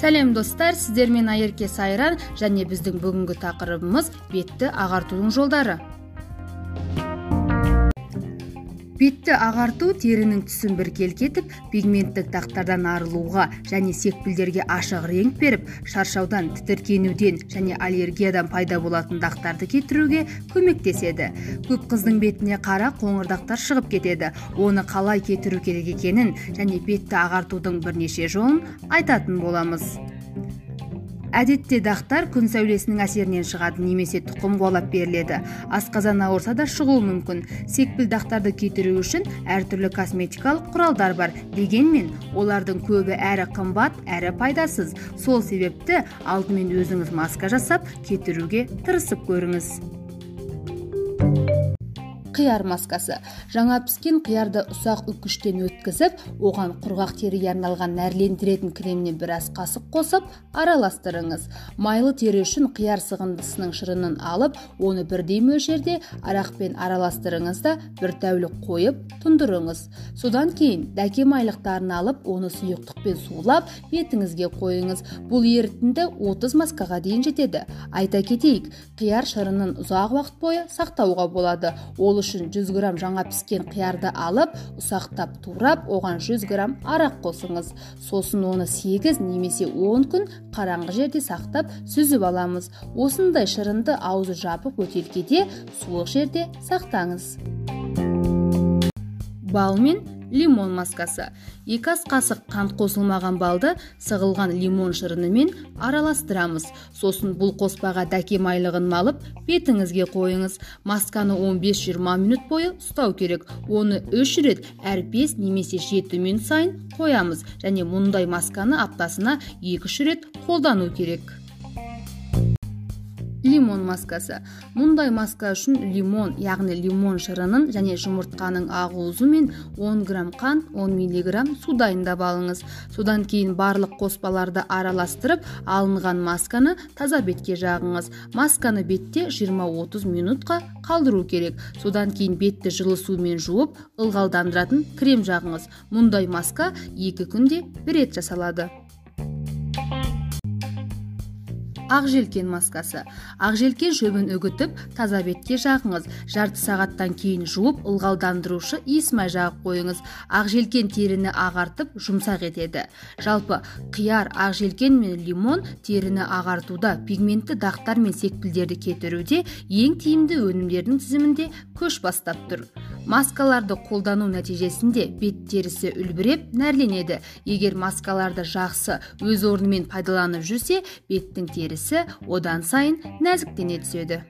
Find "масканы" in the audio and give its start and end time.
110.84-111.36, 118.30-118.80, 136.24-136.76, 138.34-138.84